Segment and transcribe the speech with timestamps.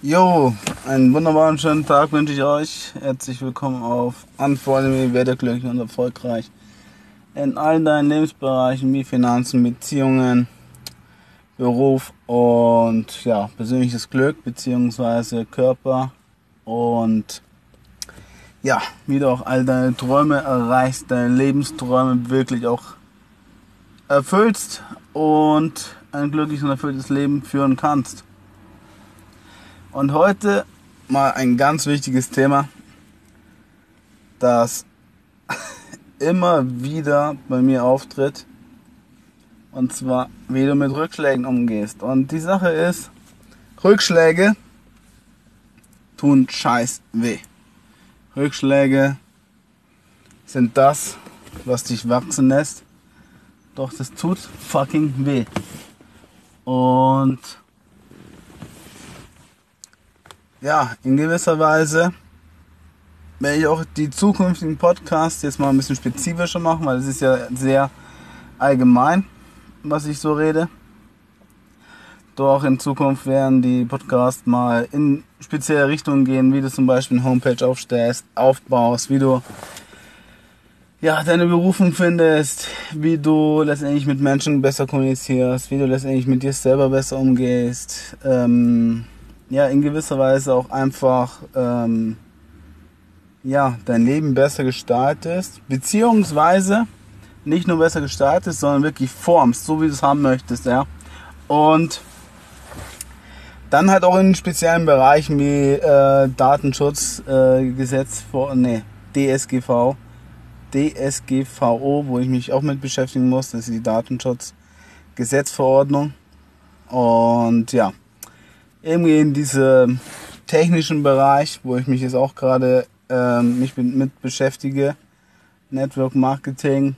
[0.00, 0.54] Jo,
[0.86, 2.94] einen wunderbaren schönen Tag wünsche ich euch.
[3.00, 6.52] Herzlich willkommen auf Anforderungen, werde glücklich und erfolgreich
[7.34, 10.46] in all deinen Lebensbereichen wie Finanzen, Beziehungen,
[11.56, 16.12] Beruf und ja, persönliches Glück beziehungsweise Körper
[16.64, 17.42] und
[18.62, 22.84] ja, wie du auch all deine Träume erreichst, deine Lebensträume wirklich auch
[24.06, 24.80] erfüllst
[25.12, 28.22] und ein glückliches und erfülltes Leben führen kannst.
[29.90, 30.66] Und heute
[31.08, 32.68] mal ein ganz wichtiges Thema,
[34.38, 34.84] das
[36.18, 38.44] immer wieder bei mir auftritt.
[39.72, 42.02] Und zwar, wie du mit Rückschlägen umgehst.
[42.02, 43.10] Und die Sache ist,
[43.82, 44.56] Rückschläge
[46.18, 47.38] tun scheiß weh.
[48.36, 49.16] Rückschläge
[50.44, 51.16] sind das,
[51.64, 52.82] was dich wachsen lässt.
[53.74, 55.46] Doch das tut fucking weh.
[56.64, 57.38] Und
[60.60, 62.12] ja, in gewisser Weise
[63.40, 67.20] werde ich auch die zukünftigen Podcasts jetzt mal ein bisschen spezifischer machen, weil es ist
[67.20, 67.90] ja sehr
[68.58, 69.24] allgemein,
[69.82, 70.68] was ich so rede.
[72.34, 77.18] Doch in Zukunft werden die Podcasts mal in spezielle Richtungen gehen, wie du zum Beispiel
[77.18, 79.42] eine Homepage aufstellst, aufbaust, wie du
[81.00, 86.42] ja, deine Berufung findest, wie du letztendlich mit Menschen besser kommunizierst, wie du letztendlich mit
[86.42, 88.16] dir selber besser umgehst.
[88.24, 89.04] Ähm,
[89.50, 92.16] ja in gewisser Weise auch einfach ähm,
[93.42, 96.86] ja dein Leben besser gestaltest, beziehungsweise
[97.44, 100.86] nicht nur besser gestaltest, sondern wirklich formst, so wie du es haben möchtest, ja.
[101.46, 102.00] Und
[103.70, 108.82] dann halt auch in speziellen Bereichen wie äh, Datenschutzgesetz äh, vor, nee,
[109.14, 109.96] DSGV,
[110.72, 116.14] DSGVO, wo ich mich auch mit beschäftigen muss, das ist die Datenschutzgesetzverordnung.
[116.88, 117.92] Und ja,
[118.82, 120.00] irgendwie in diesem
[120.46, 124.96] technischen Bereich, wo ich mich jetzt auch gerade ähm, mich mit beschäftige.
[125.70, 126.96] Network Marketing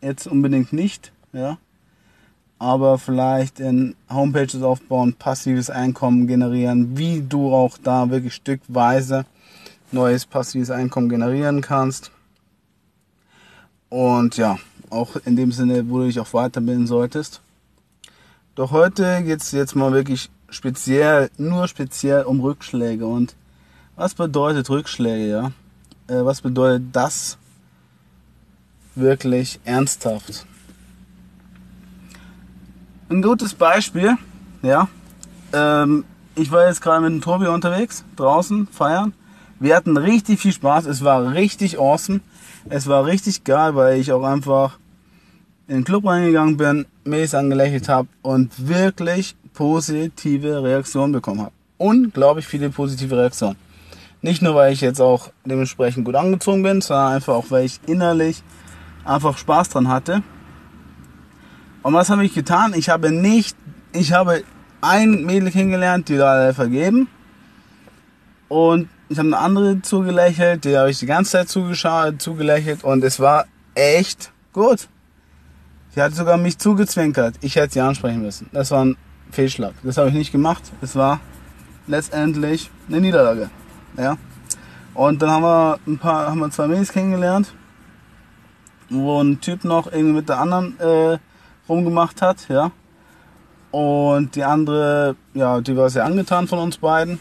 [0.00, 1.58] jetzt unbedingt nicht, ja.
[2.58, 9.26] Aber vielleicht in Homepages aufbauen, passives Einkommen generieren, wie du auch da wirklich stückweise
[9.90, 12.12] neues passives Einkommen generieren kannst.
[13.88, 14.58] Und ja,
[14.90, 17.40] auch in dem Sinne, wo du dich auch weiterbilden solltest.
[18.54, 23.06] Doch heute geht es jetzt mal wirklich speziell, nur speziell um Rückschläge.
[23.06, 23.34] Und
[23.96, 25.52] was bedeutet Rückschläge, ja?
[26.08, 27.38] Äh, was bedeutet das
[28.94, 30.46] wirklich ernsthaft?
[33.08, 34.16] Ein gutes Beispiel,
[34.62, 34.88] ja.
[35.52, 36.04] Ähm,
[36.36, 39.12] ich war jetzt gerade mit dem Tobi unterwegs, draußen feiern.
[39.60, 40.86] Wir hatten richtig viel Spaß.
[40.86, 42.20] Es war richtig awesome.
[42.68, 44.78] Es war richtig geil, weil ich auch einfach
[45.68, 51.52] in den Club reingegangen bin, Mails angelächelt habe und wirklich positive Reaktionen bekommen habe.
[51.78, 53.56] Unglaublich viele positive Reaktionen.
[54.22, 57.80] Nicht nur, weil ich jetzt auch dementsprechend gut angezogen bin, sondern einfach auch, weil ich
[57.86, 58.42] innerlich
[59.04, 60.22] einfach Spaß dran hatte.
[61.82, 62.72] Und was habe ich getan?
[62.74, 63.56] Ich habe nicht,
[63.92, 64.42] ich habe
[64.80, 67.08] ein Mädel kennengelernt, die da vergeben.
[68.48, 73.04] Und ich habe eine andere zugelächelt, die habe ich die ganze Zeit zugeschaut, zugelächelt und
[73.04, 74.88] es war echt gut.
[75.94, 77.36] Sie hat sogar mich zugezwinkert.
[77.40, 78.48] Ich hätte sie ansprechen müssen.
[78.52, 78.96] Das war ein
[79.34, 79.74] Fehlschlag.
[79.82, 80.62] Das habe ich nicht gemacht.
[80.80, 81.20] Es war
[81.86, 83.50] letztendlich eine Niederlage.
[83.98, 84.16] Ja.
[84.94, 87.52] Und dann haben wir ein paar, haben wir zwei Mädels kennengelernt,
[88.88, 91.18] wo ein Typ noch irgendwie mit der anderen äh,
[91.68, 92.70] rumgemacht hat, ja.
[93.72, 97.18] Und die andere, ja, die war sehr angetan von uns beiden.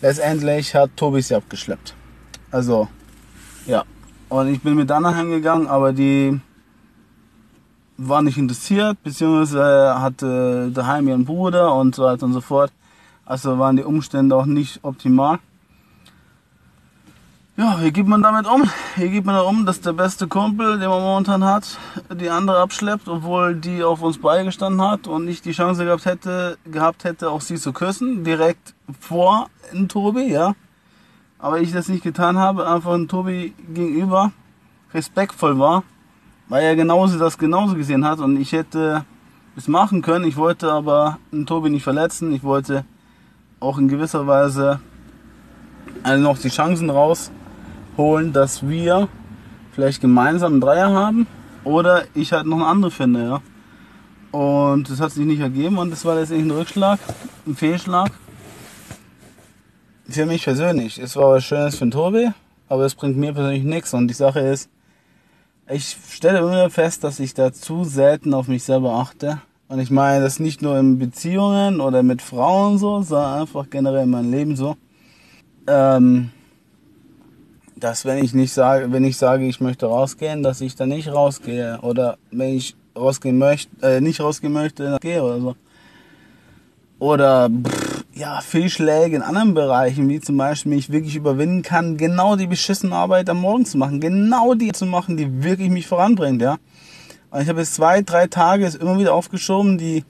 [0.00, 1.94] Letztendlich hat Tobi sie abgeschleppt.
[2.52, 2.88] Also,
[3.66, 3.82] ja.
[4.28, 6.40] Und ich bin mit der anderen hingegangen, aber die
[7.98, 12.72] war nicht interessiert, beziehungsweise hatte daheim ihren Bruder und so weiter und so fort.
[13.26, 15.40] Also waren die Umstände auch nicht optimal.
[17.56, 18.70] Ja, wie geht man damit um?
[18.94, 21.76] Wie geht man da um, dass der beste Kumpel, den man momentan hat,
[22.14, 26.56] die andere abschleppt, obwohl die auf uns beigestanden hat und nicht die Chance gehabt hätte,
[26.70, 30.54] gehabt hätte, auch sie zu küssen, direkt vor in Tobi, ja.
[31.40, 34.30] Aber ich das nicht getan habe, einfach in Tobi gegenüber
[34.94, 35.82] respektvoll war
[36.48, 39.04] weil er genauso das genauso gesehen hat und ich hätte
[39.56, 40.24] es machen können.
[40.24, 42.32] Ich wollte aber den Tobi nicht verletzen.
[42.32, 42.84] Ich wollte
[43.60, 44.80] auch in gewisser Weise
[46.02, 49.08] also noch die Chancen rausholen, dass wir
[49.72, 51.26] vielleicht gemeinsam einen Dreier haben
[51.64, 53.42] oder ich halt noch einen anderen finde, ja.
[54.30, 56.98] Und das hat sich nicht ergeben und das war letztendlich ein Rückschlag,
[57.46, 58.10] ein Fehlschlag.
[60.08, 60.98] Für mich persönlich.
[60.98, 62.30] Es war was Schönes für den Tobi,
[62.68, 63.92] aber es bringt mir persönlich nichts.
[63.94, 64.70] Und die Sache ist,
[65.70, 69.40] ich stelle immer fest, dass ich da zu selten auf mich selber achte.
[69.68, 74.04] Und ich meine das nicht nur in Beziehungen oder mit Frauen so, sondern einfach generell
[74.04, 74.76] in meinem Leben so.
[75.66, 76.30] Ähm,
[77.76, 81.08] dass wenn ich nicht sage, wenn ich sage, ich möchte rausgehen, dass ich dann nicht
[81.08, 81.80] rausgehe.
[81.82, 85.56] Oder wenn ich rausgehen möchte, äh, nicht rausgehen möchte, dann gehe oder so.
[86.98, 87.87] Oder pff,
[88.18, 92.94] ja, Fehlschläge in anderen Bereichen, wie zum Beispiel mich wirklich überwinden kann, genau die beschissene
[92.94, 96.58] Arbeit am Morgen zu machen, genau die zu machen, die wirklich mich voranbringt, ja.
[97.30, 100.04] Und ich habe jetzt zwei, drei Tage es immer wieder aufgeschoben, die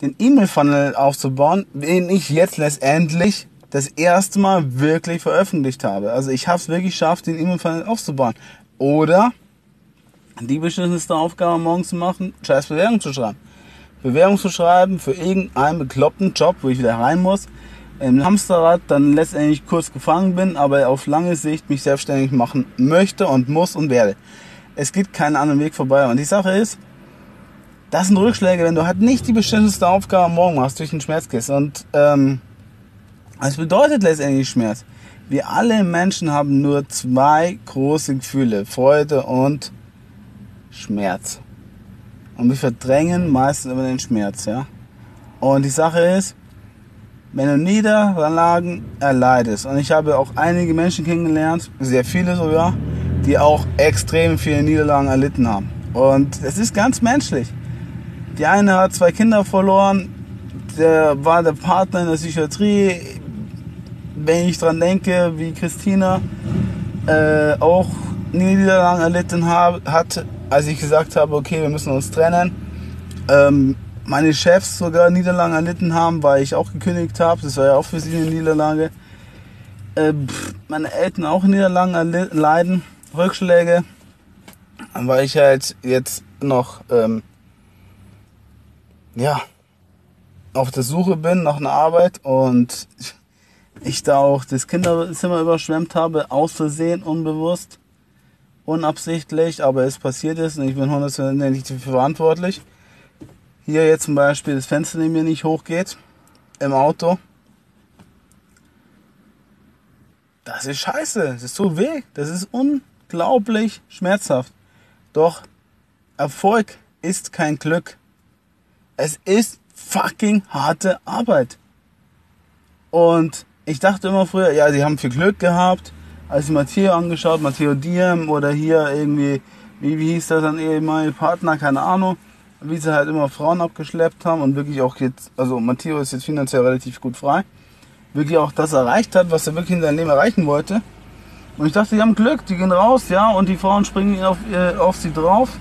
[0.00, 6.12] den E-Mail-Funnel aufzubauen, den ich jetzt letztendlich das erste Mal wirklich veröffentlicht habe.
[6.12, 8.34] Also ich habe es wirklich geschafft, den E-Mail-Funnel aufzubauen.
[8.78, 9.32] Oder
[10.40, 13.36] die beschissenste Aufgabe morgens zu machen, scheiß Bewerbung zu schreiben.
[14.02, 17.46] Bewerbung zu schreiben für irgendeinen bekloppten Job, wo ich wieder rein muss,
[18.00, 23.26] im Hamsterrad dann letztendlich kurz gefangen bin, aber auf lange Sicht mich selbstständig machen möchte
[23.26, 24.16] und muss und werde.
[24.74, 26.06] Es gibt keinen anderen Weg vorbei.
[26.06, 26.78] Und die Sache ist,
[27.90, 31.28] das sind Rückschläge, wenn du halt nicht die bestimmteste Aufgabe Morgen machst, durch den Schmerz
[31.28, 31.50] gehst.
[31.50, 32.40] Und ähm,
[33.38, 34.84] was bedeutet letztendlich Schmerz?
[35.28, 39.72] Wir alle Menschen haben nur zwei große Gefühle, Freude und
[40.70, 41.40] Schmerz.
[42.40, 44.66] Und wir verdrängen meistens immer den Schmerz, ja.
[45.40, 46.34] Und die Sache ist,
[47.34, 52.72] wenn du Niederlagen erleidest, und ich habe auch einige Menschen kennengelernt, sehr viele sogar,
[53.26, 55.68] die auch extrem viele Niederlagen erlitten haben.
[55.92, 57.52] Und es ist ganz menschlich.
[58.38, 60.08] Die eine hat zwei Kinder verloren,
[60.78, 63.02] der war der Partner in der Psychiatrie.
[64.16, 66.22] Wenn ich dran denke, wie Christina
[67.06, 67.90] äh, auch
[68.32, 72.54] Niederlagen erlitten hat, als ich gesagt habe, okay, wir müssen uns trennen.
[73.28, 77.40] Ähm, meine Chefs sogar Niederlagen erlitten haben, weil ich auch gekündigt habe.
[77.42, 78.90] Das war ja auch für sie eine Niederlage.
[79.94, 80.12] Äh,
[80.68, 82.82] meine Eltern auch Niederlagen erleiden.
[83.16, 83.82] Rückschläge,
[84.94, 87.22] weil ich halt jetzt noch ähm,
[89.16, 89.40] ja
[90.52, 92.86] auf der Suche bin nach einer Arbeit und
[93.82, 97.79] ich da auch das Kinderzimmer überschwemmt habe, aus Versehen, unbewusst,
[98.70, 102.62] unabsichtlich, aber es passiert ist und ich bin hundertprozentig verantwortlich.
[103.64, 105.96] Hier jetzt zum Beispiel das Fenster neben mir nicht hochgeht
[106.58, 107.18] im Auto.
[110.44, 114.52] Das ist scheiße, das tut weh, das ist un unglaublich schmerzhaft.
[115.12, 115.42] Doch
[116.16, 117.96] Erfolg ist kein Glück.
[118.96, 121.58] Es ist fucking harte Arbeit.
[122.90, 125.92] Und ich dachte immer früher, ja, sie haben viel Glück gehabt.
[126.30, 129.42] Als ich Matteo angeschaut, Matteo Diem oder hier irgendwie,
[129.80, 132.18] wie, wie hieß das dann ehemalige Partner, keine Ahnung,
[132.60, 136.24] wie sie halt immer Frauen abgeschleppt haben und wirklich auch jetzt, also Matteo ist jetzt
[136.24, 137.42] finanziell relativ gut frei,
[138.14, 140.82] wirklich auch das erreicht hat, was er wirklich in seinem Leben erreichen wollte.
[141.58, 144.38] Und ich dachte, die haben Glück, die gehen raus, ja, und die Frauen springen auf,
[144.52, 145.58] äh, auf sie drauf.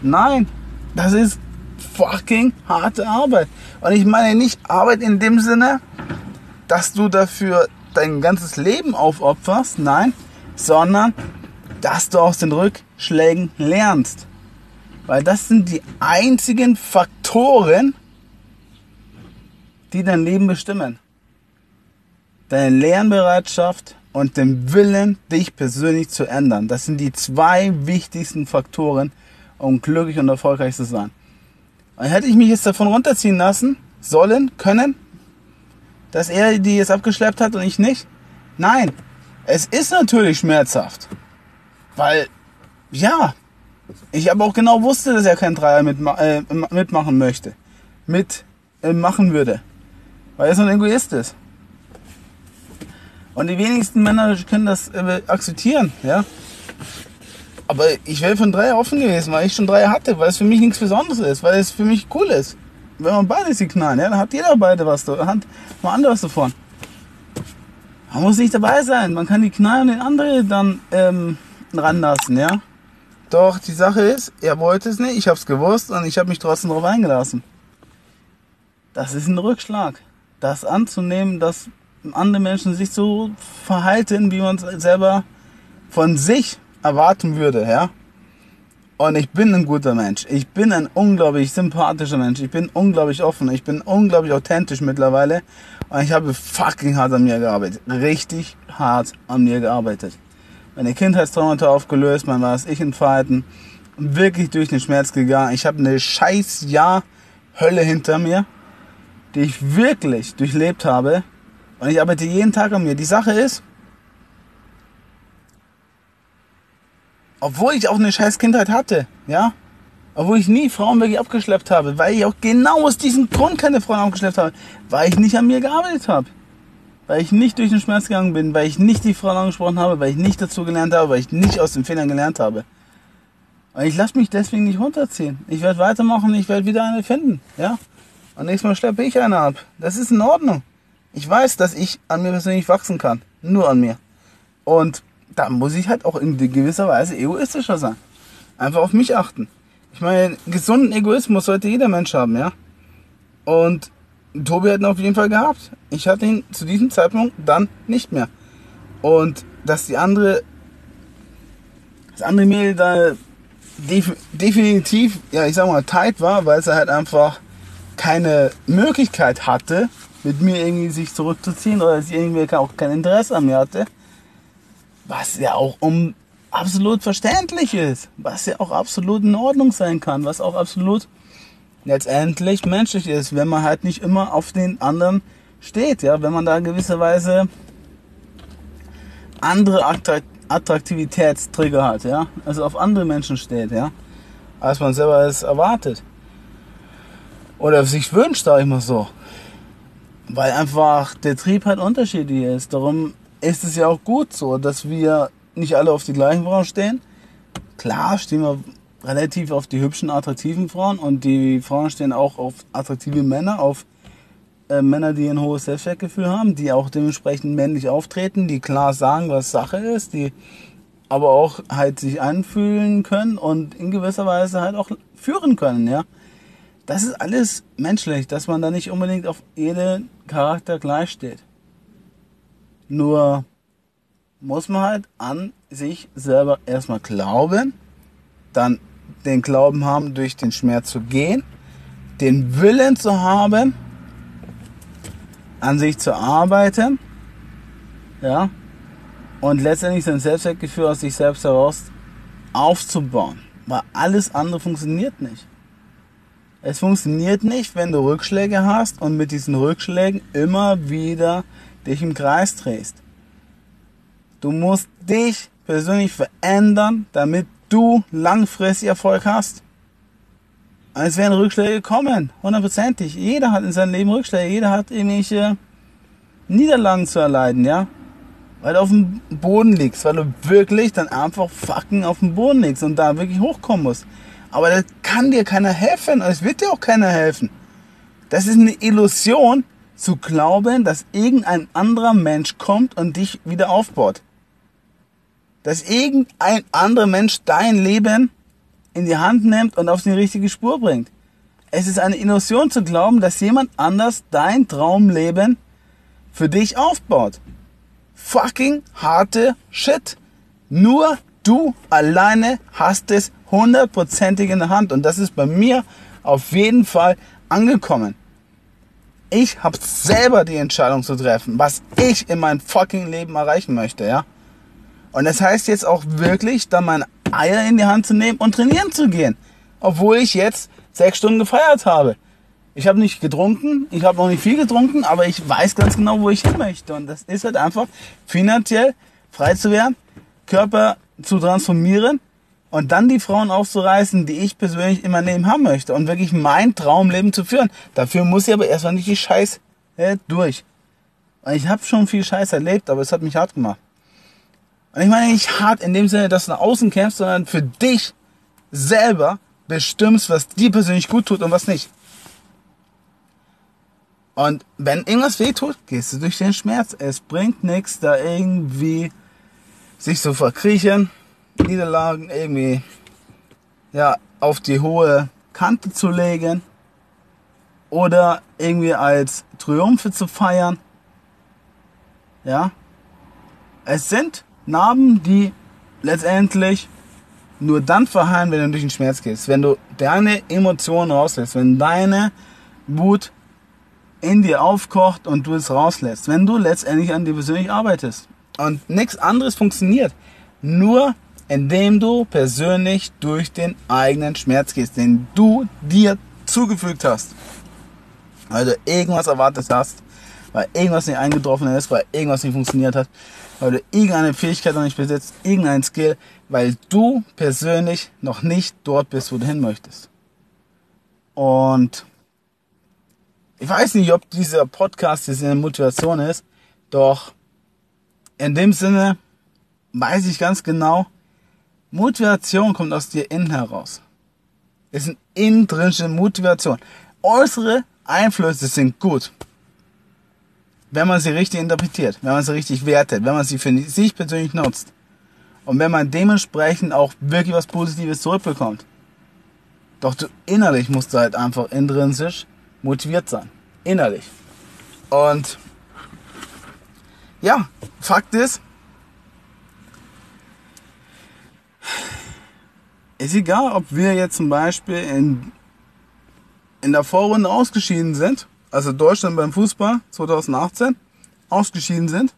[0.00, 0.48] Nein,
[0.94, 1.38] das ist
[1.96, 3.48] fucking harte Arbeit.
[3.82, 5.80] Und ich meine nicht Arbeit in dem Sinne,
[6.66, 10.12] dass du dafür dein ganzes Leben aufopferst, nein,
[10.56, 11.14] sondern
[11.80, 14.26] dass du aus den Rückschlägen lernst.
[15.06, 17.94] Weil das sind die einzigen Faktoren,
[19.92, 20.98] die dein Leben bestimmen.
[22.48, 26.68] Deine Lernbereitschaft, und dem Willen, dich persönlich zu ändern.
[26.68, 29.12] Das sind die zwei wichtigsten Faktoren,
[29.58, 31.10] um glücklich und erfolgreich zu sein.
[31.96, 34.96] Und hätte ich mich jetzt davon runterziehen lassen, sollen, können,
[36.10, 38.06] dass er die jetzt abgeschleppt hat und ich nicht?
[38.56, 38.92] Nein,
[39.46, 41.08] es ist natürlich schmerzhaft.
[41.96, 42.28] Weil,
[42.90, 43.34] ja,
[44.12, 47.54] ich aber auch genau wusste, dass er kein Dreier mitma äh, mitmachen möchte.
[48.06, 48.44] Mit
[48.82, 49.60] äh, würde.
[50.36, 51.34] Weil er so ein Egoist ist.
[53.34, 56.24] Und die wenigsten Männer können das äh, akzeptieren, ja.
[57.68, 60.44] Aber ich wäre von drei offen gewesen, weil ich schon drei hatte, weil es für
[60.44, 62.56] mich nichts Besonderes ist, weil es für mich cool ist.
[62.98, 65.38] Wenn man beide sie knallen, ja, dann hat jeder beide was, hat
[65.82, 66.52] mal anderes davon.
[68.12, 71.38] Man muss nicht dabei sein, man kann die knallen und den anderen dann ähm,
[71.74, 72.60] ranlassen, ja.
[73.30, 76.28] Doch die Sache ist, er wollte es nicht, ich habe es gewusst und ich habe
[76.28, 77.42] mich trotzdem darauf eingelassen.
[78.94, 80.00] Das ist ein Rückschlag.
[80.40, 81.68] Das anzunehmen, dass
[82.12, 83.30] andere Menschen sich so
[83.64, 85.24] verhalten, wie man es selber
[85.90, 87.90] von sich erwarten würde, ja.
[89.00, 90.26] Und ich bin ein guter Mensch.
[90.28, 92.40] Ich bin ein unglaublich sympathischer Mensch.
[92.40, 93.48] Ich bin unglaublich offen.
[93.52, 95.42] Ich bin unglaublich authentisch mittlerweile.
[95.88, 97.80] Und ich habe fucking hart an mir gearbeitet.
[97.88, 100.18] Richtig hart an mir gearbeitet.
[100.74, 103.44] Meine Kindheitstraumata aufgelöst, mein war ich in Verhalten.
[103.96, 105.54] Wirklich durch den Schmerz gegangen.
[105.54, 107.04] Ich habe eine scheiß Jahr
[107.58, 108.46] Hölle hinter mir,
[109.36, 111.22] die ich wirklich durchlebt habe.
[111.78, 112.96] Und ich arbeite jeden Tag an mir.
[112.96, 113.62] Die Sache ist,
[117.40, 119.52] obwohl ich auch eine scheiß Kindheit hatte, ja,
[120.18, 123.80] Obwohl ich nie Frauen wirklich abgeschleppt habe, weil ich auch genau aus diesem Grund keine
[123.80, 124.52] Frauen abgeschleppt habe,
[124.90, 126.26] weil ich nicht an mir gearbeitet habe.
[127.06, 130.00] Weil ich nicht durch den Schmerz gegangen bin, weil ich nicht die Frauen angesprochen habe,
[130.00, 132.64] weil ich nicht dazu gelernt habe, weil ich nicht aus den Fehlern gelernt habe.
[133.74, 135.38] Und ich lasse mich deswegen nicht runterziehen.
[135.46, 137.78] Ich werde weitermachen, ich werde wieder eine finden, ja.
[138.34, 139.54] Und nächstes Mal schleppe ich eine ab.
[139.78, 140.62] Das ist in Ordnung.
[141.12, 143.22] Ich weiß, dass ich an mir persönlich wachsen kann.
[143.40, 143.98] Nur an mir.
[144.64, 145.04] Und
[145.38, 147.96] da muss ich halt auch in gewisser Weise egoistischer sein.
[148.56, 149.48] Einfach auf mich achten.
[149.92, 152.52] Ich meine, gesunden Egoismus sollte jeder Mensch haben, ja.
[153.44, 153.90] Und
[154.44, 155.70] Tobi hat ihn auf jeden Fall gehabt.
[155.90, 158.28] Ich hatte ihn zu diesem Zeitpunkt dann nicht mehr.
[159.00, 160.42] Und dass die andere,
[162.12, 163.12] das andere Mädel da
[163.78, 167.40] def definitiv, ja, ich sag mal, tight war, weil sie halt einfach
[167.96, 169.88] keine Möglichkeit hatte,
[170.24, 173.86] mit mir irgendwie sich zurückzuziehen oder sie irgendwie auch kein Interesse an mir hatte.
[175.08, 176.14] Was ja auch um
[176.50, 181.08] absolut verständlich ist, was ja auch absolut in Ordnung sein kann, was auch absolut
[181.84, 185.22] letztendlich menschlich ist, wenn man halt nicht immer auf den anderen
[185.60, 187.48] steht, ja, wenn man da gewisserweise
[189.40, 189.84] andere
[190.48, 193.90] Attraktivitätstrigger hat, ja, also auf andere Menschen steht, ja,
[194.60, 196.02] als man selber es erwartet.
[197.58, 199.08] Oder sich wünscht, sag ich mal so,
[200.28, 202.72] weil einfach der Trieb halt unterschiedlich ist.
[202.72, 206.64] Darum ist es ja auch gut so, dass wir nicht alle auf die gleichen Frauen
[206.64, 207.00] stehen.
[207.76, 208.58] Klar stehen wir
[209.04, 213.86] relativ auf die hübschen, attraktiven Frauen und die Frauen stehen auch auf attraktive Männer, auf
[214.68, 219.28] äh, Männer, die ein hohes Selbstwertgefühl haben, die auch dementsprechend männlich auftreten, die klar sagen,
[219.28, 220.32] was Sache ist, die
[221.08, 226.04] aber auch halt sich anfühlen können und in gewisser Weise halt auch führen können, ja.
[226.84, 231.44] Das ist alles menschlich, dass man da nicht unbedingt auf jeden Charakter gleich steht.
[232.88, 233.44] Nur
[234.40, 237.74] muss man halt an sich selber erstmal glauben,
[238.52, 238.80] dann
[239.24, 241.42] den Glauben haben, durch den Schmerz zu gehen,
[242.20, 243.74] den Willen zu haben,
[245.60, 246.98] an sich zu arbeiten,
[248.22, 248.48] ja,
[249.40, 251.84] und letztendlich sein Selbstwertgefühl aus sich selbst heraus
[252.52, 255.46] aufzubauen, weil alles andere funktioniert nicht.
[256.60, 261.44] Es funktioniert nicht, wenn du Rückschläge hast und mit diesen Rückschlägen immer wieder
[261.88, 262.96] dich im Kreis drehst.
[264.40, 269.62] Du musst dich persönlich verändern, damit du langfristig Erfolg hast.
[270.94, 273.14] Es werden Rückschläge kommen, hundertprozentig.
[273.14, 275.56] Jeder hat in seinem Leben Rückschläge, jeder hat irgendwelche
[276.48, 277.86] Niederlagen zu erleiden, ja.
[278.62, 282.62] Weil du auf dem Boden liegst, weil du wirklich dann einfach fucking auf dem Boden
[282.62, 284.06] liegst und da wirklich hochkommen musst.
[284.50, 287.50] Aber das kann dir keiner helfen und es wird dir auch keiner helfen.
[288.30, 289.64] Das ist eine Illusion
[289.98, 294.22] zu glauben, dass irgendein anderer Mensch kommt und dich wieder aufbaut
[295.68, 298.30] dass irgendein anderer Mensch dein Leben
[298.94, 301.10] in die Hand nimmt und auf die richtige Spur bringt.
[301.70, 305.58] Es ist eine Illusion zu glauben, dass jemand anders dein Traumleben
[306.32, 307.40] für dich aufbaut.
[308.14, 310.16] Fucking harte Shit.
[310.70, 315.84] Nur du alleine hast es hundertprozentig in der Hand und das ist bei mir
[316.22, 317.18] auf jeden Fall
[317.50, 318.14] angekommen.
[319.30, 324.06] Ich habe selber die Entscheidung zu treffen, was ich in meinem fucking Leben erreichen möchte,
[324.06, 324.24] ja.
[325.12, 328.54] Und das heißt jetzt auch wirklich, da meine Eier in die Hand zu nehmen und
[328.54, 329.36] trainieren zu gehen.
[329.80, 332.16] Obwohl ich jetzt sechs Stunden gefeiert habe.
[332.74, 336.20] Ich habe nicht getrunken, ich habe noch nicht viel getrunken, aber ich weiß ganz genau,
[336.20, 336.94] wo ich hin möchte.
[336.94, 337.86] Und das ist halt einfach
[338.26, 338.94] finanziell
[339.30, 339.96] frei zu werden,
[340.46, 342.20] Körper zu transformieren
[342.70, 346.32] und dann die Frauen aufzureißen, die ich persönlich in meinem Leben haben möchte und wirklich
[346.32, 347.70] mein Traumleben zu führen.
[347.94, 349.60] Dafür muss ich aber erstmal nicht die Scheiß
[349.96, 350.64] äh, durch.
[351.52, 353.78] Ich habe schon viel Scheiß erlebt, aber es hat mich hart gemacht.
[354.92, 357.62] Und ich meine nicht hart in dem Sinne, dass du nach außen kämpfst, sondern für
[357.62, 358.12] dich
[358.70, 361.88] selber bestimmst, was dir persönlich gut tut und was nicht.
[364.34, 366.94] Und wenn irgendwas weh tut, gehst du durch den Schmerz.
[366.98, 369.10] Es bringt nichts, da irgendwie
[369.98, 371.10] sich zu verkriechen,
[371.66, 372.82] Niederlagen irgendwie
[373.92, 376.62] ja, auf die hohe Kante zu legen
[377.90, 380.78] oder irgendwie als Triumphe zu feiern.
[382.44, 382.70] Ja,
[383.84, 385.52] es sind Narben, die
[386.02, 386.88] letztendlich
[387.60, 389.48] nur dann verheilen, wenn du durch den Schmerz gehst.
[389.48, 392.30] Wenn du deine Emotionen rauslässt, wenn deine
[392.86, 393.32] Wut
[394.20, 396.28] in dir aufkocht und du es rauslässt.
[396.28, 398.28] Wenn du letztendlich an dir persönlich arbeitest.
[398.58, 400.14] Und nichts anderes funktioniert.
[400.62, 401.14] Nur
[401.48, 407.34] indem du persönlich durch den eigenen Schmerz gehst, den du dir zugefügt hast.
[408.48, 410.02] Also irgendwas erwartet hast,
[410.52, 413.08] weil irgendwas nicht eingetroffen ist, weil irgendwas nicht funktioniert hat,
[413.60, 416.16] weil du irgendeine Fähigkeit noch nicht besitzt, irgendein Skill,
[416.48, 420.08] weil du persönlich noch nicht dort bist, wo du hin möchtest.
[421.34, 422.04] Und
[423.58, 426.44] ich weiß nicht, ob dieser Podcast jetzt eine Motivation ist,
[426.90, 427.32] doch
[428.38, 429.18] in dem Sinne
[429.92, 431.06] weiß ich ganz genau,
[431.90, 434.02] Motivation kommt aus dir innen heraus.
[434.90, 436.78] Es ist eine intrinsische Motivation.
[437.22, 439.32] Äußere Einflüsse sind gut,
[440.90, 444.14] wenn man sie richtig interpretiert, wenn man sie richtig wertet, wenn man sie für sich
[444.14, 444.92] persönlich nutzt.
[445.64, 448.86] Und wenn man dementsprechend auch wirklich was Positives zurückbekommt.
[450.00, 452.46] Doch du innerlich musst du halt einfach intrinsisch
[452.82, 453.50] motiviert sein.
[453.84, 454.24] Innerlich.
[455.10, 455.58] Und
[457.42, 457.68] ja,
[458.00, 458.62] Fakt ist,
[463.18, 465.52] ist egal, ob wir jetzt zum Beispiel in,
[466.80, 470.96] in der Vorrunde ausgeschieden sind, also Deutschland beim Fußball 2018
[471.48, 472.34] ausgeschieden sind,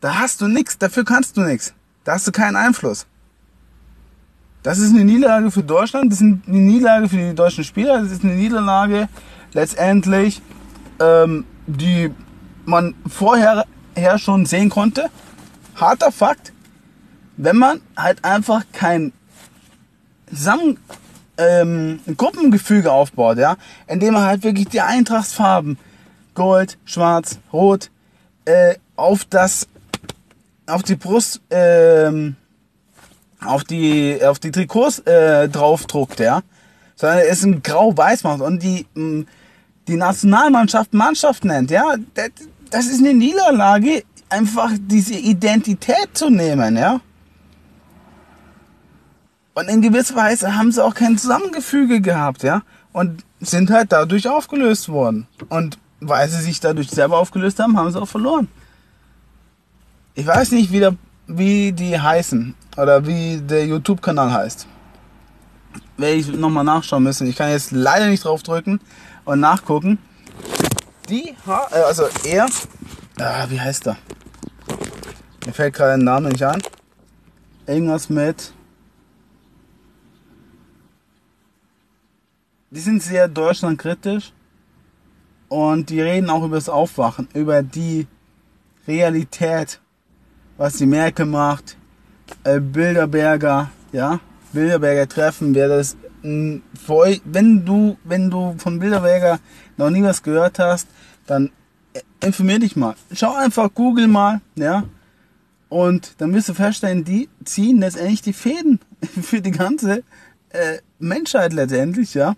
[0.00, 1.74] da hast du nichts, dafür kannst du nichts.
[2.04, 3.06] Da hast du keinen Einfluss.
[4.62, 8.12] Das ist eine Niederlage für Deutschland, das ist eine Niederlage für die deutschen Spieler, das
[8.12, 9.08] ist eine Niederlage
[9.52, 10.42] letztendlich,
[11.00, 12.10] ähm, die
[12.64, 15.10] man vorher her schon sehen konnte.
[15.76, 16.52] Harter Fakt,
[17.38, 19.12] wenn man halt einfach kein
[20.28, 20.78] Zusammen
[21.38, 25.78] ähm, Gruppengefüge aufbaut, ja, indem man halt wirklich die Eintrachtsfarben
[26.34, 27.90] Gold, Schwarz, Rot
[28.44, 29.68] äh, auf das
[30.66, 32.36] auf die Brust ähm,
[33.40, 36.42] auf die auf die Trikots äh, draufdruckt, ja,
[36.96, 39.24] sondern es ein grau-weiß macht und die mh,
[39.86, 42.30] die Nationalmannschaft Mannschaft nennt, ja, das,
[42.70, 47.00] das ist eine Niederlage, einfach diese Identität zu nehmen, ja.
[49.58, 52.62] Und in gewisser Weise haben sie auch kein Zusammengefüge gehabt, ja.
[52.92, 55.26] Und sind halt dadurch aufgelöst worden.
[55.48, 58.46] Und weil sie sich dadurch selber aufgelöst haben, haben sie auch verloren.
[60.14, 60.94] Ich weiß nicht, wie, der,
[61.26, 64.68] wie die heißen oder wie der YouTube-Kanal heißt.
[65.96, 67.26] Werde ich nochmal nachschauen müssen.
[67.26, 68.78] Ich kann jetzt leider nicht drauf drücken
[69.24, 69.98] und nachgucken.
[71.08, 72.46] Die, äh, also er,
[73.18, 73.96] ah, wie heißt er?
[75.44, 76.62] Mir fällt gerade ein Name nicht an.
[77.66, 78.52] Irgendwas mit
[82.70, 84.32] die sind sehr deutschlandkritisch
[85.48, 88.06] und die reden auch über das Aufwachen, über die
[88.86, 89.80] Realität,
[90.56, 91.76] was die Merkel macht,
[92.44, 94.20] äh, Bilderberger, ja,
[94.52, 96.60] Bilderberger Treffen, wer das, mh,
[97.24, 99.40] wenn du, wenn du von Bilderberger
[99.76, 100.88] noch nie was gehört hast,
[101.26, 101.50] dann
[101.94, 102.94] äh, informier dich mal.
[103.12, 104.84] Schau einfach, google mal, ja,
[105.70, 108.80] und dann wirst du feststellen, die ziehen letztendlich die Fäden
[109.22, 110.02] für die ganze
[110.50, 112.36] äh, Menschheit letztendlich, ja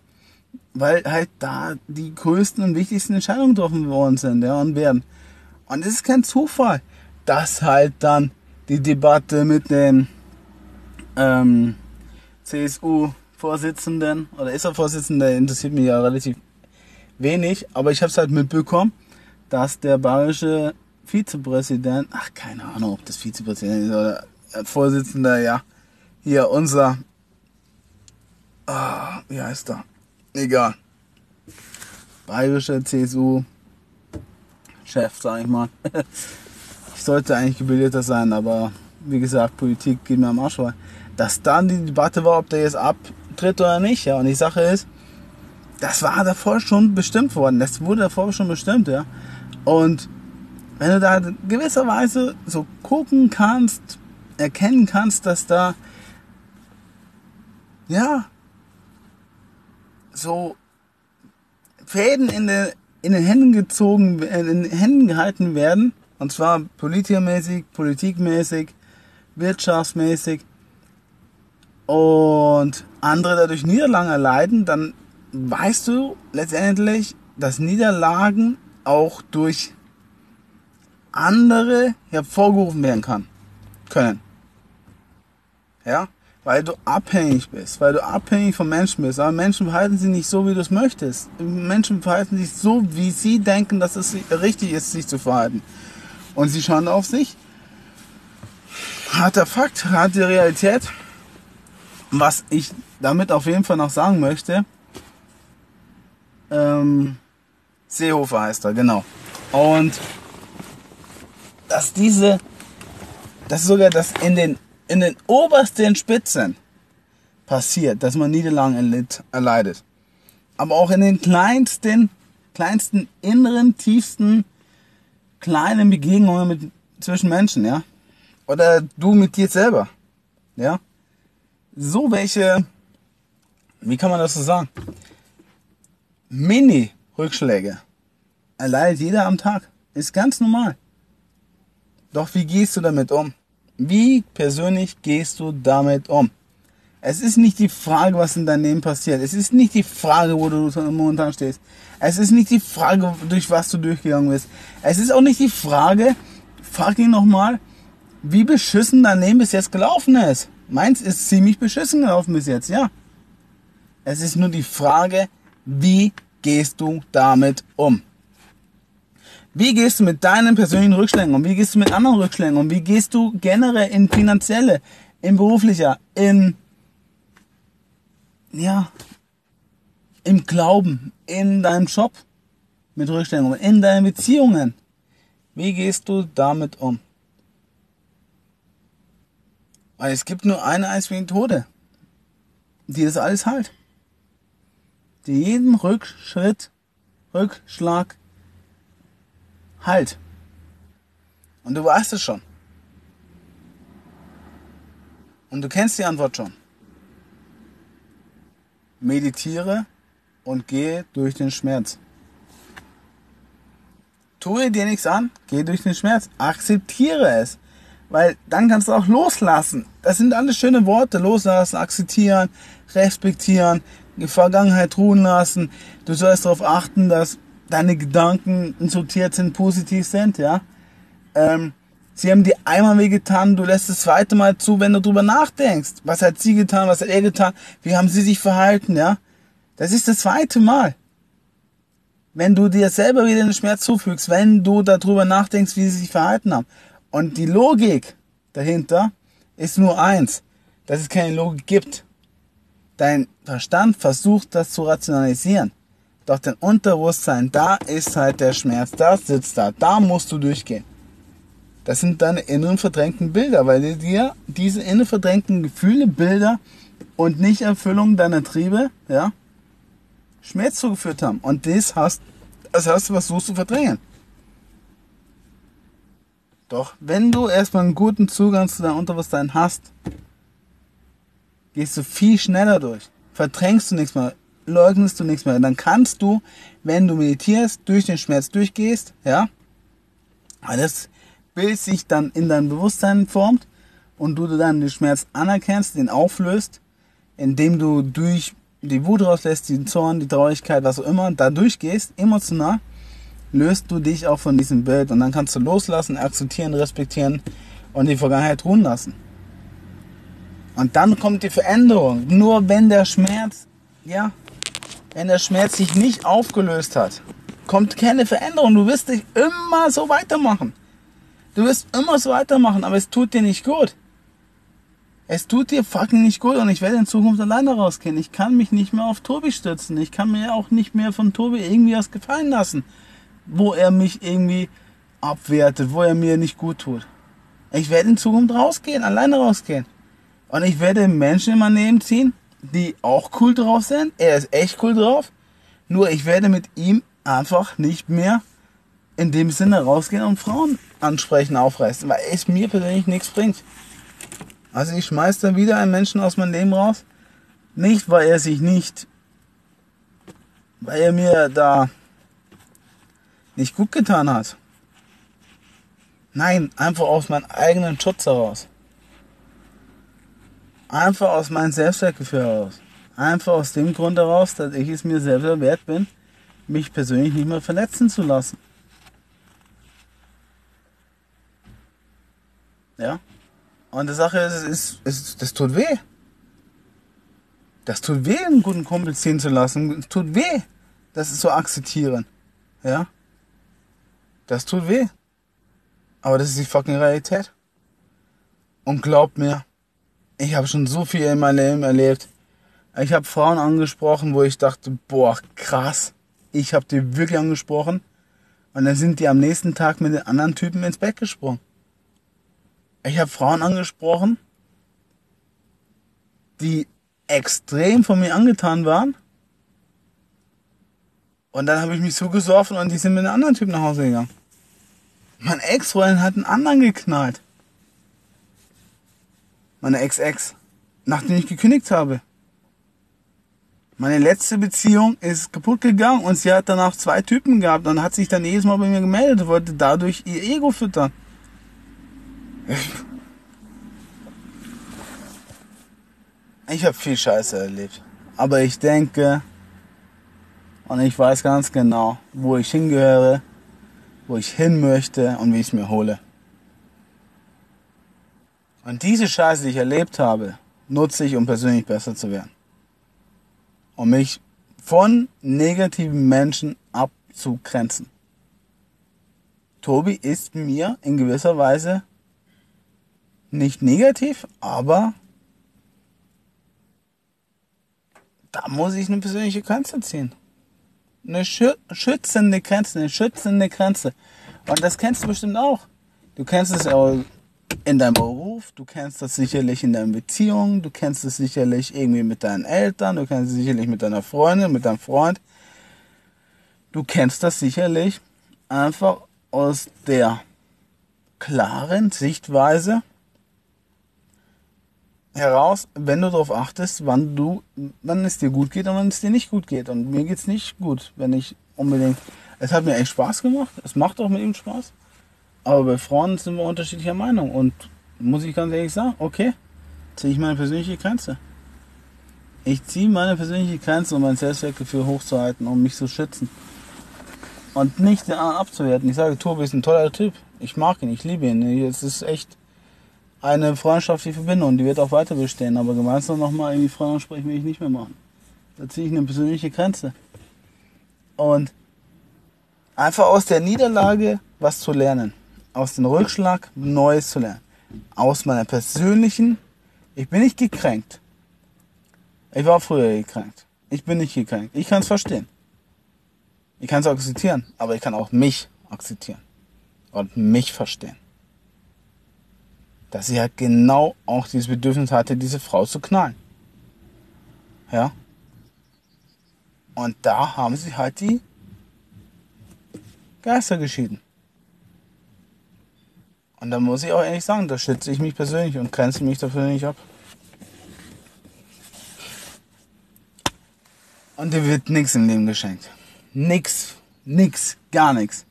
[0.75, 5.05] weil halt da die größten und wichtigsten Entscheidungen getroffen worden sind ja, und werden.
[5.67, 6.83] Und es ist kein Zufall,
[7.25, 8.33] dass halt dann
[8.69, 10.07] die Debatte mit dem
[11.17, 11.75] ähm,
[12.45, 16.37] CSU-Vorsitzenden oder ist er Vorsitzender, interessiert mich ja relativ
[17.19, 18.93] wenig, aber ich habe es halt mitbekommen,
[19.49, 24.25] dass der bayerische Vizepräsident, ach keine Ahnung, ob das Vizepräsident ist oder
[24.65, 25.63] Vorsitzender, ja,
[26.23, 26.99] hier unser,
[28.67, 29.85] ah, wie heißt er?
[30.33, 30.75] Egal.
[32.27, 33.43] Bayerischer CSU-Chef,
[35.21, 35.69] sag ich mal.
[36.95, 38.71] ich sollte eigentlich gebildeter sein, aber
[39.05, 40.75] wie gesagt, Politik geht mir am Arsch vorbei.
[41.17, 44.17] Dass dann die Debatte war, ob der jetzt abtritt oder nicht, ja.
[44.17, 44.87] Und die Sache ist,
[45.81, 47.59] das war davor schon bestimmt worden.
[47.59, 49.07] Das wurde davor schon bestimmt, ja.
[49.65, 50.09] Und
[50.79, 53.99] wenn du da gewisserweise so gucken kannst,
[54.37, 55.75] erkennen kannst, dass da,
[57.89, 58.27] ja,
[60.13, 60.57] so
[61.87, 65.93] Fäden in, der, in den Händen gezogen, in den Händen gehalten werden.
[66.19, 68.75] Und zwar politikermäßig, politikmäßig,
[69.37, 70.43] wirtschaftsmäßig.
[71.87, 74.95] Und andere dadurch Niederlagen erleiden, dann
[75.33, 79.75] weißt du letztendlich, dass Niederlagen auch durch
[81.13, 83.27] andere hervorgerufen werden kann,
[83.89, 84.21] können.
[85.85, 86.09] Ja?
[86.51, 89.21] Weil du abhängig bist, weil du abhängig von Menschen bist.
[89.21, 91.31] Aber Menschen verhalten sich nicht so, wie du es möchtest.
[91.39, 95.63] Menschen verhalten sich so, wie sie denken, dass es richtig ist, sich zu verhalten.
[96.35, 97.37] Und sie schauen auf sich.
[99.13, 100.83] Harter Fakt, harte Realität.
[102.11, 104.65] Was ich damit auf jeden Fall noch sagen möchte,
[106.51, 107.17] ähm,
[107.87, 109.05] Seehofer heißt er, genau.
[109.53, 109.93] Und
[111.69, 112.39] dass diese,
[113.47, 114.59] dass sogar das in den
[114.91, 116.57] in den obersten Spitzen
[117.47, 119.85] passiert, dass man Niederlagen erleidet.
[120.57, 122.11] Aber auch in den kleinsten,
[122.55, 124.45] kleinsten inneren, tiefsten,
[125.39, 127.85] kleinen Begegnungen mit, zwischen Menschen, ja.
[128.49, 129.89] Oder du mit dir selber,
[130.57, 130.81] ja.
[131.77, 132.67] So welche,
[133.81, 134.69] wie kann man das so sagen?
[136.31, 137.79] Mini-Rückschläge
[138.59, 139.69] erleidet jeder am Tag.
[139.95, 140.77] Ist ganz normal.
[142.13, 143.35] Doch wie gehst du damit um?
[143.83, 146.31] Wie persönlich gehst du damit um?
[147.01, 149.23] Es ist nicht die Frage, was in deinem Leben passiert.
[149.23, 151.63] Es ist nicht die Frage, wo du momentan stehst.
[151.99, 154.49] Es ist nicht die Frage, durch was du durchgegangen bist.
[154.83, 156.15] Es ist auch nicht die Frage,
[156.61, 157.59] frag ihn nochmal,
[158.23, 160.51] wie beschissen dein Leben bis jetzt gelaufen ist.
[160.69, 162.91] Meins ist ziemlich beschissen gelaufen bis jetzt, ja.
[164.05, 165.31] Es ist nur die Frage,
[165.65, 166.13] wie
[166.43, 168.03] gehst du damit um?
[169.53, 171.45] Wie gehst du mit deinen persönlichen Rückschlägen um?
[171.45, 172.71] Wie gehst du mit anderen Rückschlägen um?
[172.71, 174.81] Wie gehst du generell in finanzielle,
[175.23, 176.57] in beruflicher, in,
[178.53, 178.93] ja,
[180.23, 182.13] im Glauben, in deinem Job
[182.95, 184.75] mit Rückschlägen um, in deinen Beziehungen?
[185.57, 187.01] Wie gehst du damit um?
[189.97, 191.67] Weil es gibt nur eine einzige Methode,
[192.87, 193.73] die das alles halt.
[195.27, 196.71] Die jeden Rückschritt,
[197.35, 198.17] Rückschlag
[199.83, 200.19] halt.
[201.65, 202.43] Und du weißt es schon.
[205.51, 206.53] Und du kennst die Antwort schon.
[209.01, 209.87] Meditiere
[210.45, 211.99] und gehe durch den Schmerz.
[214.39, 216.31] Tue dir nichts an, geh durch den Schmerz.
[216.39, 217.59] Akzeptiere es.
[218.09, 219.87] Weil dann kannst du auch loslassen.
[220.03, 221.19] Das sind alles schöne Worte.
[221.19, 222.49] Loslassen, akzeptieren,
[222.95, 223.83] respektieren,
[224.17, 225.71] die Vergangenheit ruhen lassen.
[226.05, 227.39] Du sollst darauf achten, dass
[227.71, 230.61] deine Gedanken sortiert sind, positiv sind, ja.
[231.35, 231.73] Ähm,
[232.15, 235.23] sie haben dir einmal weh getan, du lässt das zweite Mal zu, wenn du drüber
[235.23, 236.03] nachdenkst.
[236.05, 239.19] Was hat sie getan, was hat er getan, wie haben sie sich verhalten, ja.
[239.77, 240.95] Das ist das zweite Mal.
[242.35, 246.11] Wenn du dir selber wieder den Schmerz zufügst, wenn du darüber nachdenkst, wie sie sich
[246.11, 246.67] verhalten haben.
[247.11, 248.15] Und die Logik
[248.53, 249.13] dahinter
[249.57, 250.43] ist nur eins,
[250.87, 252.05] dass es keine Logik gibt.
[252.97, 255.73] Dein Verstand versucht das zu rationalisieren.
[256.27, 260.85] Doch dein Unterbewusstsein, da ist halt der Schmerz, da sitzt da, da musst du durchgehen.
[261.85, 266.61] Das sind deine inneren verdrängten Bilder, weil dir diese inneren verdrängten Gefühle, Bilder
[267.17, 269.33] und Nichterfüllung deiner Triebe, ja,
[270.43, 271.39] Schmerz zugeführt haben.
[271.39, 272.21] Und das hast,
[272.73, 273.99] das hast du versucht zu verdrängen.
[276.69, 279.83] Doch wenn du erstmal einen guten Zugang zu deinem Unterbewusstsein hast,
[281.75, 283.11] gehst du viel schneller durch.
[283.35, 284.35] Verdrängst du nichts mehr,
[284.71, 285.59] leugnest du nichts mehr.
[285.61, 286.41] Dann kannst du,
[286.83, 289.49] wenn du meditierst, durch den Schmerz durchgehst, ja,
[290.63, 291.09] weil das
[291.55, 293.67] Bild sich dann in dein Bewusstsein formt
[294.19, 296.81] und du dann den Schmerz anerkennst, den auflöst,
[297.37, 302.13] indem du durch die Wut rauslässt, den Zorn, die Traurigkeit, was auch immer, da durchgehst,
[302.17, 302.81] emotional,
[303.53, 307.43] löst du dich auch von diesem Bild und dann kannst du loslassen, akzeptieren, respektieren
[307.93, 309.15] und die Vergangenheit ruhen lassen.
[310.77, 312.27] Und dann kommt die Veränderung.
[312.29, 313.67] Nur wenn der Schmerz,
[314.05, 314.33] ja,
[315.15, 317.23] wenn der Schmerz sich nicht aufgelöst hat,
[317.67, 318.75] kommt keine Veränderung.
[318.75, 320.73] Du wirst dich immer so weitermachen.
[321.55, 323.95] Du wirst immer so weitermachen, aber es tut dir nicht gut.
[325.27, 328.19] Es tut dir fucking nicht gut und ich werde in Zukunft alleine rausgehen.
[328.19, 329.97] Ich kann mich nicht mehr auf Tobi stützen.
[329.97, 332.83] Ich kann mir auch nicht mehr von Tobi irgendwie was gefallen lassen,
[333.47, 334.69] wo er mich irgendwie
[335.21, 337.07] abwertet, wo er mir nicht gut tut.
[337.73, 339.87] Ich werde in Zukunft rausgehen, alleine rausgehen.
[340.49, 344.13] Und ich werde Menschen in mein Leben ziehen, die auch cool drauf sind.
[344.19, 345.33] Er ist echt cool drauf.
[345.89, 348.43] Nur ich werde mit ihm einfach nicht mehr
[349.17, 353.63] in dem Sinne rausgehen und Frauen ansprechen, aufreißen, weil es mir persönlich nichts bringt.
[354.73, 357.05] Also ich schmeiß dann wieder einen Menschen aus meinem Leben raus.
[357.75, 359.07] Nicht, weil er sich nicht,
[360.81, 361.89] weil er mir da
[363.57, 364.57] nicht gut getan hat.
[366.33, 368.69] Nein, einfach aus meinem eigenen Schutz heraus.
[370.91, 372.81] Einfach aus meinem Selbstwertgefühl heraus.
[373.15, 376.09] Einfach aus dem Grund heraus, dass ich es mir selber wert bin,
[376.67, 378.59] mich persönlich nicht mehr verletzen zu lassen.
[382.99, 383.21] Ja?
[383.93, 385.99] Und die Sache ist, ist, ist, das tut weh.
[387.85, 390.01] Das tut weh, einen guten Kumpel ziehen zu lassen.
[390.01, 390.63] Es tut weh,
[391.13, 392.27] das ist so akzeptieren.
[392.83, 393.07] Ja?
[394.47, 395.07] Das tut weh.
[396.21, 397.53] Aber das ist die fucking Realität.
[398.85, 399.65] Und glaubt mir,
[400.41, 402.29] ich habe schon so viel in meinem Leben erlebt.
[402.99, 406.15] Ich habe Frauen angesprochen, wo ich dachte, boah, krass,
[406.51, 408.01] ich habe die wirklich angesprochen.
[408.73, 411.61] Und dann sind die am nächsten Tag mit den anderen Typen ins Bett gesprungen.
[413.05, 414.39] Ich habe Frauen angesprochen,
[416.61, 416.87] die
[417.27, 419.17] extrem von mir angetan waren.
[421.53, 424.05] Und dann habe ich mich so und die sind mit einem anderen Typ nach Hause
[424.05, 424.31] gegangen.
[425.39, 427.41] Mein Ex-Freundin hat einen anderen geknallt.
[429.81, 430.55] Meine Ex-Ex.
[431.05, 432.21] Nachdem ich gekündigt habe.
[433.97, 438.15] Meine letzte Beziehung ist kaputt gegangen und sie hat danach zwei Typen gehabt und hat
[438.15, 441.13] sich dann jedes Mal bei mir gemeldet und wollte dadurch ihr Ego füttern.
[446.69, 448.03] Ich habe viel Scheiße erlebt.
[448.37, 449.43] Aber ich denke
[450.89, 453.43] und ich weiß ganz genau, wo ich hingehöre,
[454.29, 456.21] wo ich hin möchte und wie ich es mir hole.
[458.85, 462.51] Und diese Scheiße, die ich erlebt habe, nutze ich, um persönlich besser zu werden.
[463.95, 464.41] Um mich
[464.83, 468.07] von negativen Menschen abzugrenzen.
[469.83, 472.03] Tobi ist mir in gewisser Weise
[473.51, 475.15] nicht negativ, aber
[478.53, 480.35] da muss ich eine persönliche Grenze ziehen.
[481.27, 484.13] Eine schützende Grenze, eine schützende Grenze.
[484.69, 485.81] Und das kennst du bestimmt auch.
[486.35, 487.19] Du kennst es auch
[487.85, 492.23] in deinem Beruf, du kennst das sicherlich in deinen Beziehungen, du kennst es sicherlich irgendwie
[492.23, 495.41] mit deinen Eltern, du kennst es sicherlich mit deiner Freundin, mit deinem Freund.
[496.93, 498.21] Du kennst das sicherlich
[498.69, 500.41] einfach aus der
[501.39, 503.03] klaren Sichtweise
[505.35, 507.63] heraus, wenn du darauf achtest, wann du,
[508.03, 509.89] wann es dir gut geht und wann es dir nicht gut geht.
[509.89, 512.19] Und mir geht es nicht gut, wenn ich unbedingt.
[512.59, 513.73] Es hat mir echt Spaß gemacht.
[513.85, 514.93] Es macht auch mit ihm Spaß.
[515.65, 517.51] Aber bei Frauen sind wir unterschiedlicher Meinung.
[517.53, 517.73] Und
[518.19, 519.53] muss ich ganz ehrlich sagen, okay,
[520.17, 521.39] ziehe ich meine persönliche Grenze.
[522.65, 526.49] Ich ziehe meine persönliche Grenze, um mein Selbstwertgefühl hochzuhalten, um mich zu schützen.
[527.73, 529.09] Und nicht den anderen abzuwerten.
[529.09, 530.35] Ich sage, Tobi ist ein toller Typ.
[530.59, 531.63] Ich mag ihn, ich liebe ihn.
[531.85, 532.57] Es ist echt
[533.41, 534.77] eine freundschaftliche Verbindung.
[534.77, 535.77] Die wird auch weiter bestehen.
[535.77, 538.15] Aber gemeinsam nochmal irgendwie Freunde sprechen will ich nicht mehr machen.
[538.77, 540.13] Da ziehe ich eine persönliche Grenze.
[541.37, 541.73] Und
[542.97, 545.33] einfach aus der Niederlage was zu lernen
[545.73, 547.61] aus dem Rückschlag Neues zu lernen.
[548.15, 549.59] Aus meiner persönlichen,
[550.15, 551.21] ich bin nicht gekränkt.
[552.53, 553.67] Ich war früher gekränkt.
[553.91, 554.77] Ich bin nicht gekränkt.
[554.77, 555.49] Ich kann es verstehen.
[556.79, 559.41] Ich kann es akzeptieren, aber ich kann auch mich akzeptieren
[560.13, 561.17] und mich verstehen.
[563.11, 566.37] Dass sie halt genau auch dieses Bedürfnis hatte, diese Frau zu knallen.
[567.91, 568.13] Ja.
[569.95, 571.41] Und da haben sie halt die
[573.43, 574.21] Geister geschieden.
[576.61, 579.39] Und da muss ich auch ehrlich sagen, da schütze ich mich persönlich und grenze mich
[579.39, 579.97] dafür nicht ab.
[584.37, 585.91] Und dir wird nichts im Leben geschenkt.
[586.35, 586.97] Nix.
[587.25, 587.79] Nix.
[587.91, 588.45] Gar nichts.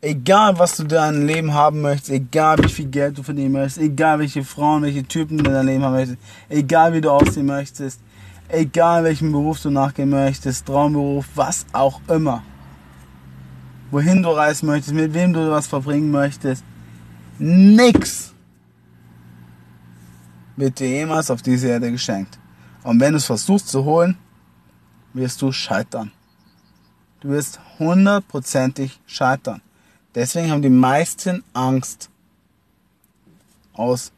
[0.00, 3.78] Egal, was du in deinem Leben haben möchtest, egal wie viel Geld du verdienen möchtest,
[3.78, 7.46] egal welche Frauen, welche Typen du in deinem Leben haben möchtest, egal wie du aussehen
[7.46, 8.00] möchtest,
[8.48, 12.44] egal welchen Beruf du nachgehen möchtest, Traumberuf, was auch immer.
[13.90, 16.64] Wohin du reisen möchtest, mit wem du was verbringen möchtest,
[17.38, 18.34] Nix
[20.56, 22.38] wird dir jemals auf diese Erde geschenkt.
[22.82, 24.16] Und wenn du es versuchst zu holen,
[25.12, 26.10] wirst du scheitern.
[27.20, 29.60] Du wirst hundertprozentig scheitern.
[30.14, 32.10] Deswegen haben die meisten Angst,
[33.72, 34.12] aus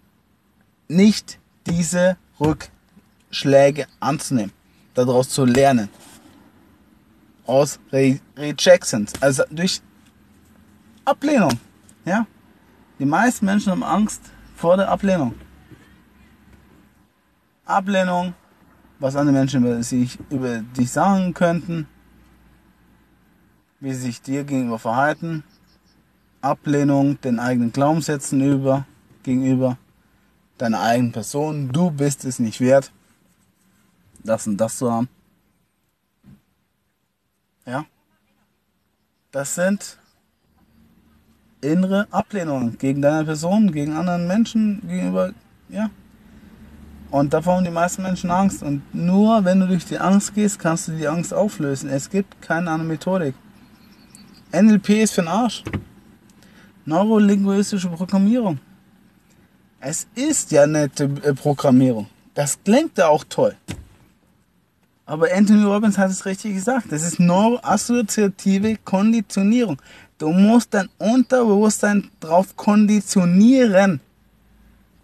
[0.88, 4.52] nicht diese Rückschläge anzunehmen,
[4.94, 5.88] daraus zu lernen.
[7.46, 9.82] Aus Re Rejections, also durch
[11.04, 11.58] Ablehnung.
[12.04, 12.26] Ja,
[13.00, 14.20] die meisten Menschen haben Angst
[14.54, 15.34] vor der Ablehnung.
[17.64, 18.34] Ablehnung,
[18.98, 21.88] was andere Menschen über, sich, über dich sagen könnten,
[23.80, 25.44] wie sie sich dir gegenüber verhalten.
[26.42, 28.86] Ablehnung den eigenen Glaubenssätzen über,
[29.22, 29.78] gegenüber
[30.58, 31.72] deiner eigenen Person.
[31.72, 32.92] Du bist es nicht wert,
[34.22, 35.08] das und das zu haben.
[37.64, 37.86] Ja?
[39.30, 39.99] Das sind
[41.60, 45.32] innere Ablehnung gegen deine Person, gegen anderen Menschen, gegenüber,
[45.68, 45.90] ja.
[47.10, 48.62] Und davor haben die meisten Menschen Angst.
[48.62, 51.90] Und nur wenn du durch die Angst gehst, kannst du die Angst auflösen.
[51.90, 53.34] Es gibt keine andere Methodik.
[54.52, 55.64] NLP ist für den Arsch.
[56.84, 58.58] Neurolinguistische Programmierung.
[59.80, 62.06] Es ist ja nette äh, Programmierung.
[62.34, 63.56] Das klingt ja auch toll.
[65.06, 66.92] Aber Anthony Robbins hat es richtig gesagt.
[66.92, 69.80] Das ist neuroassoziative Konditionierung.
[70.20, 74.00] Du musst dein Unterbewusstsein darauf konditionieren,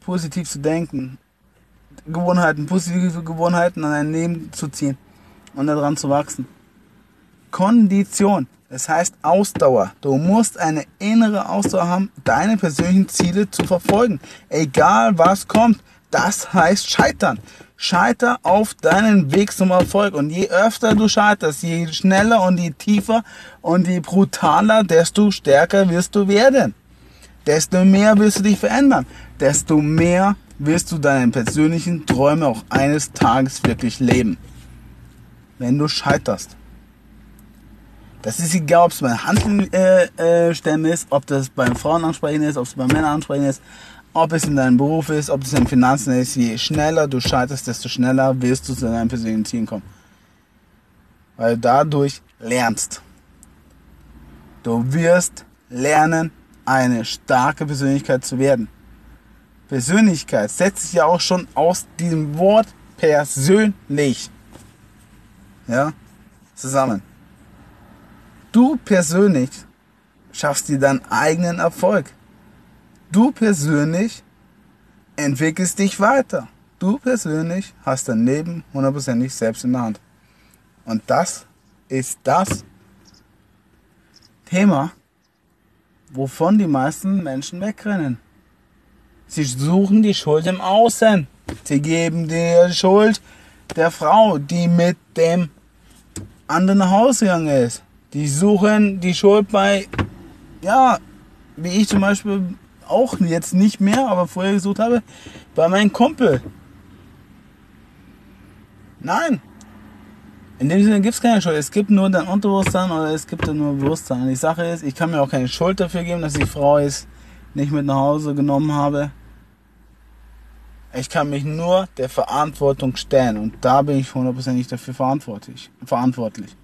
[0.00, 1.16] positiv zu denken,
[2.06, 4.98] Gewohnheiten, positive Gewohnheiten an dein Leben zu ziehen
[5.54, 6.46] und daran zu wachsen.
[7.50, 9.90] Kondition, das heißt Ausdauer.
[10.02, 14.20] Du musst eine innere Ausdauer haben, deine persönlichen Ziele zu verfolgen.
[14.50, 15.82] Egal was kommt,
[16.16, 17.38] Das heißt Scheitern.
[17.76, 20.14] Scheiter auf deinen Weg zum Erfolg.
[20.14, 23.22] Und je öfter du scheiterst, je schneller und je tiefer
[23.60, 26.74] und je brutaler, desto stärker wirst du werden.
[27.46, 29.04] Desto mehr wirst du dich verändern.
[29.38, 34.38] Desto mehr wirst du deine persönlichen Träume auch eines Tages wirklich leben.
[35.58, 36.56] Wenn du scheiterst.
[38.22, 42.42] Das ist egal, ob es beim Handeln äh, äh, ist, ob das beim Frauen ansprechen
[42.42, 43.60] ist, ob es beim Männern ansprechen ist,
[44.16, 46.36] ob es in deinem Beruf ist, ob es in Finanzen ist.
[46.36, 49.82] Je schneller du scheiterst, desto schneller wirst du zu deinem persönlichen Ziel kommen.
[51.36, 53.02] Weil du dadurch lernst.
[54.62, 56.30] Du wirst lernen,
[56.64, 58.68] eine starke Persönlichkeit zu werden.
[59.68, 64.30] Persönlichkeit setzt sich ja auch schon aus diesem Wort persönlich.
[65.68, 65.92] Ja,
[66.54, 67.02] zusammen.
[68.50, 69.50] Du persönlich
[70.32, 72.15] schaffst dir deinen eigenen Erfolg.
[73.12, 74.22] Du persönlich
[75.16, 76.48] entwickelst dich weiter.
[76.78, 80.00] Du persönlich hast dein Leben hundertprozentig selbst in der Hand.
[80.84, 81.46] Und das
[81.88, 82.64] ist das
[84.44, 84.92] Thema,
[86.12, 88.18] wovon die meisten Menschen wegrennen.
[89.26, 91.26] Sie suchen die Schuld im Außen.
[91.64, 93.20] Sie geben die Schuld
[93.74, 95.50] der Frau, die mit dem
[96.46, 97.82] anderen nach Hause gegangen ist.
[98.12, 99.88] Die suchen die Schuld bei,
[100.62, 100.98] ja,
[101.56, 102.54] wie ich zum Beispiel
[102.88, 105.02] auch jetzt nicht mehr, aber vorher gesucht habe,
[105.54, 106.42] bei meinem Kumpel.
[109.00, 109.40] Nein.
[110.58, 111.56] In dem Sinne gibt es keine Schuld.
[111.56, 114.26] Es gibt nur dein Unterbewusstsein oder es gibt nur Bewusstsein.
[114.28, 117.06] Die Sache ist, ich kann mir auch keine Schuld dafür geben, dass die Frau es
[117.52, 119.10] nicht mit nach Hause genommen habe.
[120.94, 125.70] Ich kann mich nur der Verantwortung stellen und da bin ich hundertprozentig dafür verantwortlich.
[125.84, 126.56] verantwortlich.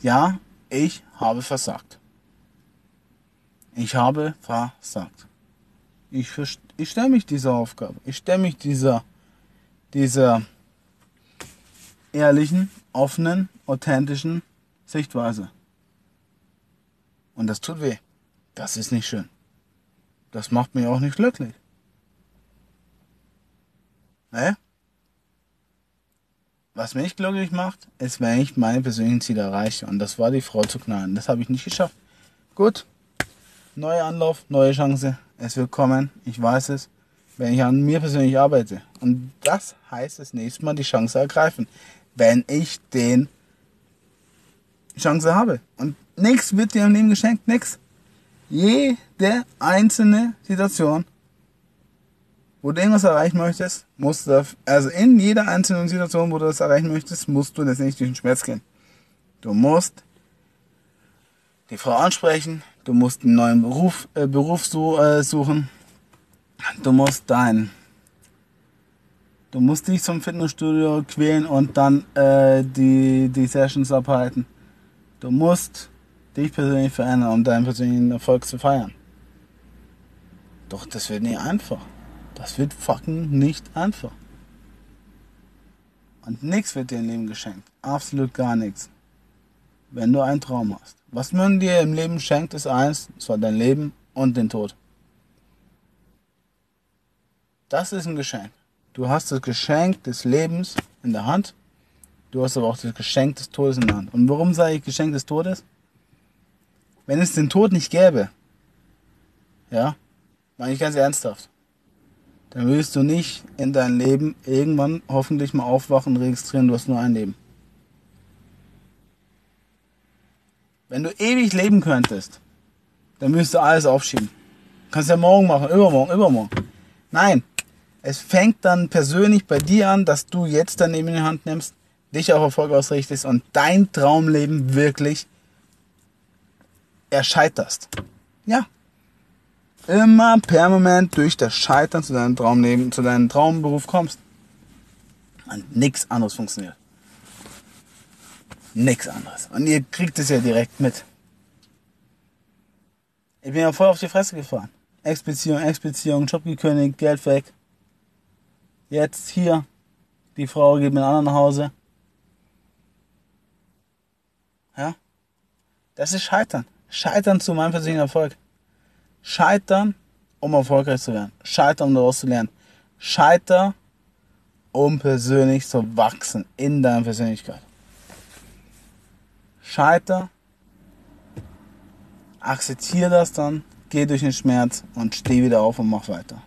[0.00, 0.38] Ja,
[0.70, 1.98] ich habe versagt.
[3.74, 5.26] Ich habe versagt.
[6.14, 6.30] Ich,
[6.76, 7.94] ich stelle mich dieser Aufgabe.
[8.04, 9.02] Ich stelle mich dieser,
[9.94, 10.42] dieser
[12.12, 14.42] ehrlichen, offenen, authentischen
[14.84, 15.50] Sichtweise.
[17.34, 17.96] Und das tut weh.
[18.54, 19.30] Das ist nicht schön.
[20.32, 21.54] Das macht mich auch nicht glücklich.
[24.32, 24.58] Ne?
[26.74, 29.86] Was mich glücklich macht, ist, wenn ich meine persönlichen Ziele erreiche.
[29.86, 31.14] Und das war die Frau zu knallen.
[31.14, 31.96] Das habe ich nicht geschafft.
[32.54, 32.84] Gut.
[33.76, 35.18] Neuer Anlauf, neue Chance.
[35.42, 36.10] Es wird kommen.
[36.24, 36.88] Ich weiß es.
[37.36, 38.82] Wenn ich an mir persönlich arbeite.
[39.00, 41.66] Und das heißt das nächste Mal die Chance ergreifen.
[42.14, 43.28] Wenn ich den
[44.96, 45.60] Chance habe.
[45.78, 47.48] Und nichts wird dir im Leben geschenkt.
[47.48, 47.78] Nix.
[48.48, 51.04] Jede einzelne Situation
[52.62, 56.60] wo du irgendwas erreichen möchtest, musst du, also in jeder einzelnen Situation, wo du das
[56.60, 58.62] erreichen möchtest, musst du letztendlich durch den Schmerz gehen.
[59.40, 60.04] Du musst
[61.70, 65.68] die Frau ansprechen, du musst einen neuen Beruf, äh, Beruf so, äh, suchen,
[66.82, 67.70] du musst dein,
[69.50, 74.46] du musst dich zum Fitnessstudio quälen und dann äh, die, die Sessions abhalten.
[75.20, 75.90] Du musst
[76.36, 78.92] dich persönlich verändern, um deinen persönlichen Erfolg zu feiern.
[80.68, 81.80] Doch das wird nicht einfach.
[82.34, 84.12] Das wird fucking nicht einfach.
[86.24, 87.68] Und nichts wird dir im Leben geschenkt.
[87.82, 88.88] Absolut gar nichts.
[89.92, 90.96] Wenn du einen Traum hast.
[91.08, 94.74] Was man dir im Leben schenkt, ist eins, und zwar dein Leben und den Tod.
[97.68, 98.50] Das ist ein Geschenk.
[98.94, 101.54] Du hast das Geschenk des Lebens in der Hand.
[102.30, 104.14] Du hast aber auch das Geschenk des Todes in der Hand.
[104.14, 105.64] Und warum sage ich Geschenk des Todes?
[107.06, 108.30] Wenn es den Tod nicht gäbe,
[109.70, 109.96] ja,
[110.56, 111.50] meine ich ganz ernsthaft,
[112.50, 116.88] dann willst du nicht in deinem Leben irgendwann hoffentlich mal aufwachen und registrieren, du hast
[116.88, 117.34] nur ein Leben.
[120.92, 122.38] Wenn du ewig leben könntest,
[123.18, 124.28] dann müsstest du alles aufschieben.
[124.90, 126.50] Kannst ja morgen machen, übermorgen, übermorgen.
[127.10, 127.42] Nein,
[128.02, 131.46] es fängt dann persönlich bei dir an, dass du jetzt dein Leben in die Hand
[131.46, 131.72] nimmst,
[132.14, 135.26] dich auf Erfolg ausrichtest und dein Traumleben wirklich
[137.08, 137.88] erscheiterst.
[138.44, 138.66] Ja,
[139.86, 144.18] immer permanent durch das Scheitern zu deinem Traumleben, zu deinem Traumberuf kommst.
[145.46, 146.76] Und nichts anderes funktioniert.
[148.74, 149.48] Nichts anderes.
[149.52, 151.04] Und ihr kriegt es ja direkt mit.
[153.42, 154.70] Ich bin ja voll auf die Fresse gefahren.
[155.02, 157.52] Ex-Beziehung, Ex-Beziehung, Job gekündigt, Geld weg.
[158.88, 159.64] Jetzt hier,
[160.36, 161.72] die Frau geht mit anderen nach Hause.
[164.76, 164.94] Ja?
[165.94, 166.66] Das ist Scheitern.
[166.88, 168.36] Scheitern zu meinem persönlichen Erfolg.
[169.22, 169.94] Scheitern,
[170.40, 171.32] um erfolgreich zu werden.
[171.42, 172.48] Scheitern, um daraus zu lernen.
[172.98, 173.74] Scheiter,
[174.70, 177.60] um persönlich zu wachsen in deiner Persönlichkeit.
[179.72, 180.28] Scheiter,
[182.40, 186.42] akzeptiere das dann, geh durch den Schmerz und steh wieder auf und mach weiter.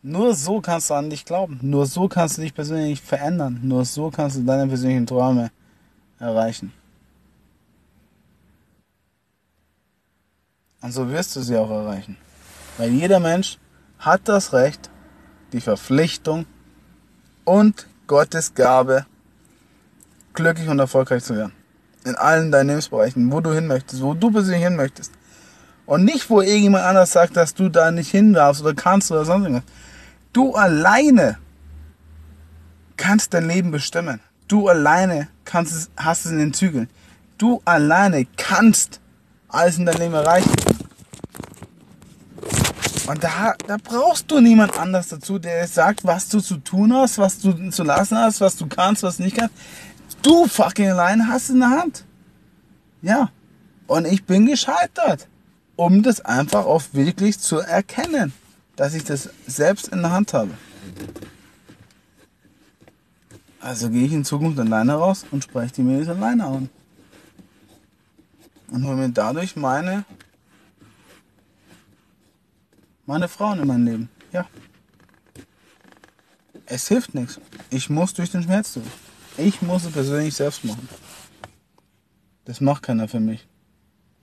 [0.00, 1.58] Nur so kannst du an dich glauben.
[1.60, 3.60] Nur so kannst du dich persönlich verändern.
[3.62, 5.50] Nur so kannst du deine persönlichen Träume
[6.18, 6.72] erreichen.
[10.80, 12.16] Und so wirst du sie auch erreichen.
[12.78, 13.58] Weil jeder Mensch
[13.98, 14.88] hat das Recht,
[15.52, 16.46] die Verpflichtung
[17.44, 19.04] und Gottes Gabe,
[20.38, 21.52] glücklich und erfolgreich zu werden.
[22.04, 25.12] In allen deinen Lebensbereichen, wo du hin möchtest, wo du persönlich hin möchtest.
[25.84, 29.24] Und nicht, wo irgendjemand anders sagt, dass du da nicht hin darfst oder kannst oder
[29.24, 29.70] sonst irgendwas.
[30.32, 31.38] Du alleine
[32.96, 34.20] kannst dein Leben bestimmen.
[34.46, 36.88] Du alleine kannst es, hast es in den Zügeln.
[37.36, 39.00] Du alleine kannst
[39.48, 40.52] alles in deinem Leben erreichen.
[43.08, 47.18] Und da, da brauchst du niemand anders dazu, der sagt, was du zu tun hast,
[47.18, 49.54] was du zu lassen hast, was du kannst, was du nicht kannst.
[50.28, 52.04] Du fucking alleine hast in der Hand.
[53.00, 53.30] Ja.
[53.86, 55.26] Und ich bin gescheitert,
[55.74, 58.34] um das einfach auch wirklich zu erkennen,
[58.76, 60.50] dass ich das selbst in der Hand habe.
[63.58, 66.68] Also gehe ich in Zukunft alleine raus und spreche die Mails alleine an.
[68.70, 70.04] Und hole mir dadurch meine
[73.06, 74.08] meine Frauen in meinem Leben.
[74.30, 74.46] Ja.
[76.66, 77.40] Es hilft nichts.
[77.70, 79.07] Ich muss durch den Schmerz durch.
[79.38, 80.88] Ich muss es persönlich selbst machen.
[82.44, 83.46] Das macht keiner für mich.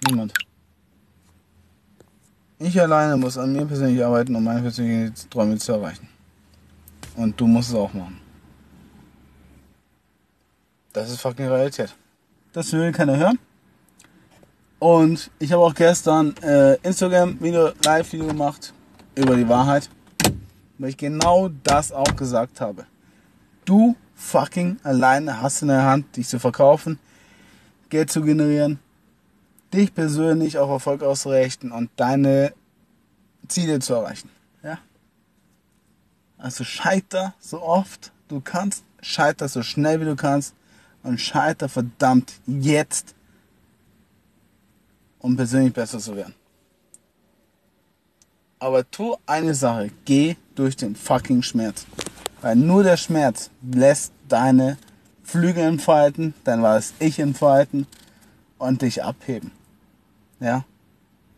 [0.05, 0.33] Niemand.
[2.59, 6.09] Ich alleine muss an mir persönlich arbeiten, um meine persönlichen Träume zu erreichen.
[7.15, 8.19] Und du musst es auch machen.
[10.91, 11.95] Das ist fucking Realität.
[12.51, 13.39] Das will keiner hören.
[14.79, 18.73] Und ich habe auch gestern äh, Instagram Video, Live-Video gemacht
[19.15, 19.89] über die Wahrheit,
[20.77, 22.85] weil ich genau das auch gesagt habe.
[23.63, 26.99] Du fucking alleine hast in der Hand, dich zu verkaufen,
[27.89, 28.79] Geld zu generieren,
[29.73, 32.53] dich persönlich auf Erfolg auszurichten und deine
[33.47, 34.29] Ziele zu erreichen.
[34.63, 34.79] Ja?
[36.37, 40.55] Also scheiter so oft du kannst, scheiter so schnell wie du kannst
[41.03, 43.13] und scheiter verdammt jetzt
[45.25, 46.35] um persönlich besser zu werden.
[48.59, 51.87] Aber tu eine Sache, geh durch den fucking Schmerz.
[52.45, 54.77] Weil nur der Schmerz lässt deine
[55.23, 57.87] Flügel entfalten, dann war Ich entfalten
[58.59, 59.49] und dich abheben.
[60.39, 60.63] Ja?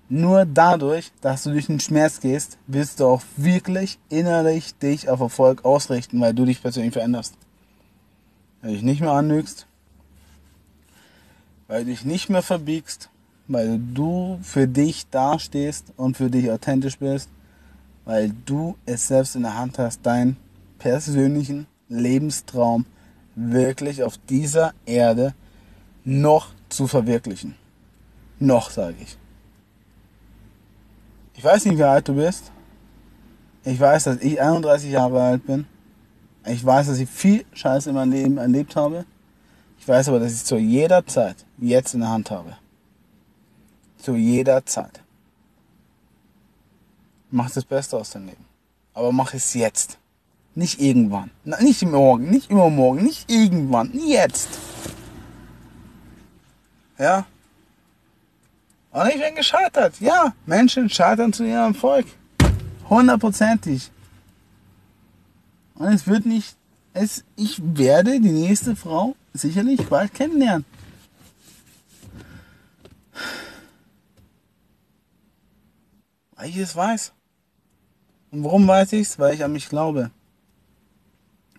[0.10, 5.22] Nur dadurch, dass du durch den Schmerz gehst, wirst du auch wirklich innerlich dich auf
[5.22, 7.36] Erfolg ausrichten, weil du dich persönlich veränderst.
[8.62, 9.66] Weil du dich nicht mehr anlügst,
[11.70, 13.10] weil du dich nicht mehr verbiegst,
[13.48, 17.30] weil du für dich dastehst und für dich authentisch bist,
[18.04, 20.36] weil du es selbst in der Hand hast, deinen
[20.80, 22.86] persönlichen Lebenstraum
[23.36, 25.34] wirklich auf dieser Erde
[26.04, 27.56] noch zu verwirklichen.
[28.40, 29.18] Noch, sage ich.
[31.36, 32.52] Ich weiß nicht, wie alt du bist.
[33.64, 35.66] Ich weiß, dass ich 31 Jahre alt bin.
[36.46, 39.06] Ich weiß, dass ich viel Scheiß in meinem Leben erlebt habe.
[39.80, 42.58] Ich weiß aber, dass ich zu jeder Zeit jetzt in der Hand habe.
[43.98, 45.02] Zu jeder Zeit.
[47.30, 48.46] Mach das Beste aus deinem Leben.
[48.94, 49.98] Aber mach es jetzt.
[50.58, 51.30] Nicht irgendwann.
[51.44, 53.92] Nicht morgen, nicht immer morgen, nicht irgendwann.
[53.94, 54.50] Jetzt.
[56.98, 57.28] Ja?
[58.90, 60.00] Und ich bin gescheitert.
[60.00, 62.08] Ja, Menschen scheitern zu ihrem Erfolg.
[62.90, 63.92] Hundertprozentig.
[65.76, 66.58] Und es wird nicht,
[66.92, 70.66] es, ich werde die nächste Frau sicherlich bald kennenlernen.
[76.36, 77.14] Weil ich es weiß.
[78.32, 79.20] Und warum weiß ich es?
[79.20, 80.10] Weil ich an mich glaube.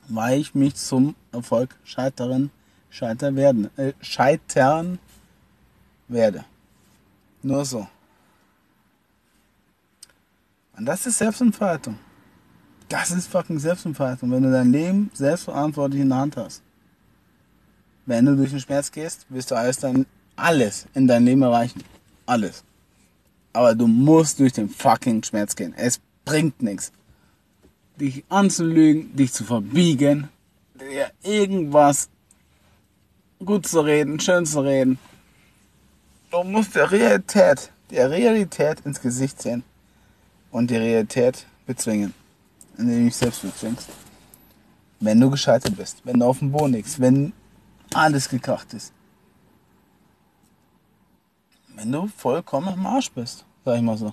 [0.09, 2.51] Weil ich mich zum Erfolg scheitern,
[2.91, 4.99] scheitern werden, äh, scheitern
[6.09, 6.45] werde.
[7.43, 7.87] Nur so.
[10.77, 11.99] Und das ist Selbstentfaltung.
[12.89, 16.63] Das ist fucking Selbstentfaltung, wenn du dein Leben selbstverantwortlich in der Hand hast.
[18.07, 20.07] Wenn du durch den Schmerz gehst, wirst du alles, dein,
[20.37, 21.83] alles in deinem Leben erreichen.
[22.25, 22.65] Alles.
[23.53, 25.75] Aber du musst durch den fucking Schmerz gehen.
[25.77, 26.93] Es bringt nichts.
[28.01, 30.29] Dich anzulügen, dich zu verbiegen,
[30.79, 32.09] dir irgendwas
[33.45, 34.99] gut zu reden, schön zu reden.
[36.31, 39.65] Du musst der Realität, der Realität ins Gesicht sehen
[40.51, 42.15] und die Realität bezwingen,
[42.77, 43.89] indem du dich selbst bezwingst.
[45.01, 47.33] Wenn du gescheitert bist, wenn du auf dem Boden liegst, wenn
[47.95, 48.93] alles gekracht ist.
[51.75, 54.13] Wenn du vollkommen am Arsch bist, sag ich mal so.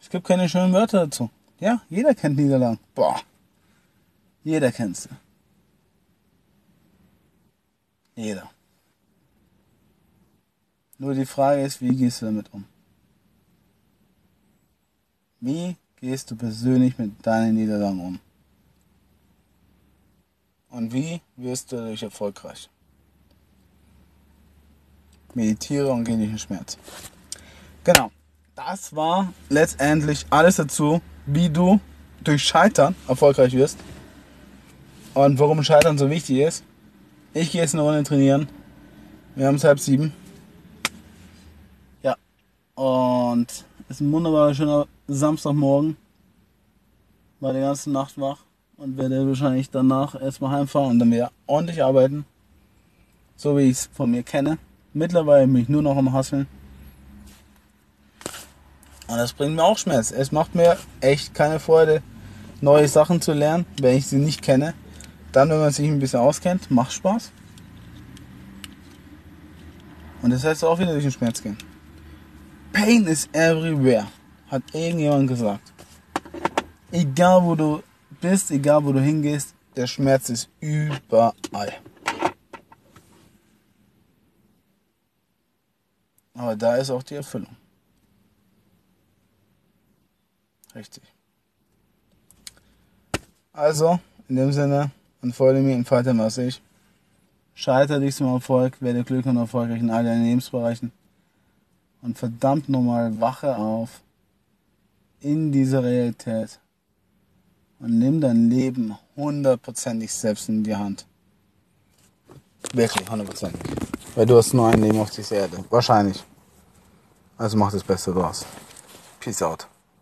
[0.00, 1.30] Es gibt keine schönen Wörter dazu.
[1.60, 2.78] Ja, jeder kennt Niederlagen.
[2.94, 3.20] Boah.
[4.42, 5.10] Jeder kennt sie.
[8.16, 8.50] Jeder.
[10.98, 12.64] Nur die Frage ist, wie gehst du damit um?
[15.40, 18.20] Wie gehst du persönlich mit deinen Niederlagen um?
[20.70, 22.70] Und wie wirst du dadurch erfolgreich?
[25.34, 26.78] Meditiere und geh nicht in Schmerz.
[27.84, 28.10] Genau.
[28.54, 31.00] Das war letztendlich alles dazu,
[31.32, 31.80] wie du
[32.22, 33.78] durch Scheitern erfolgreich wirst.
[35.14, 36.64] Und warum Scheitern so wichtig ist.
[37.34, 38.48] Ich gehe jetzt eine Runde trainieren.
[39.34, 40.12] Wir haben es halb sieben.
[42.02, 42.16] Ja.
[42.74, 43.46] Und
[43.88, 45.96] es ist ein wunderbarer, schöner Samstagmorgen.
[47.40, 48.38] War die ganze Nacht wach
[48.76, 52.24] und werde wahrscheinlich danach erstmal heimfahren und dann wieder ordentlich arbeiten.
[53.36, 54.58] So wie ich es von mir kenne.
[54.92, 56.46] Mittlerweile bin ich nur noch am Hasseln.
[59.10, 60.12] Und das bringt mir auch Schmerz.
[60.12, 62.00] Es macht mir echt keine Freude,
[62.60, 64.72] neue Sachen zu lernen, wenn ich sie nicht kenne.
[65.32, 67.32] Dann, wenn man sich ein bisschen auskennt, macht Spaß.
[70.22, 71.58] Und das heißt auch wieder durch den Schmerz gehen.
[72.72, 74.06] Pain is everywhere,
[74.48, 75.72] hat irgendjemand gesagt.
[76.92, 77.82] Egal wo du
[78.20, 81.72] bist, egal wo du hingehst, der Schmerz ist überall.
[86.34, 87.56] Aber da ist auch die Erfüllung.
[90.74, 91.02] Richtig.
[93.52, 93.98] Also,
[94.28, 94.90] in dem Sinne,
[95.22, 96.62] entfehle mir, entfalte was ich.
[97.54, 100.92] Scheitere dich zum Erfolg, werde glücklich und erfolgreich in all deinen Lebensbereichen.
[102.00, 104.00] Und verdammt nochmal, wache auf
[105.20, 106.58] in dieser Realität
[107.78, 111.06] und nimm dein Leben hundertprozentig selbst in die Hand.
[112.72, 113.60] Wirklich, hundertprozentig.
[114.14, 115.64] Weil du hast nur ein Leben auf dieser Erde.
[115.70, 116.24] Wahrscheinlich.
[117.36, 118.46] Also mach das Beste draus.
[119.18, 119.66] Peace out.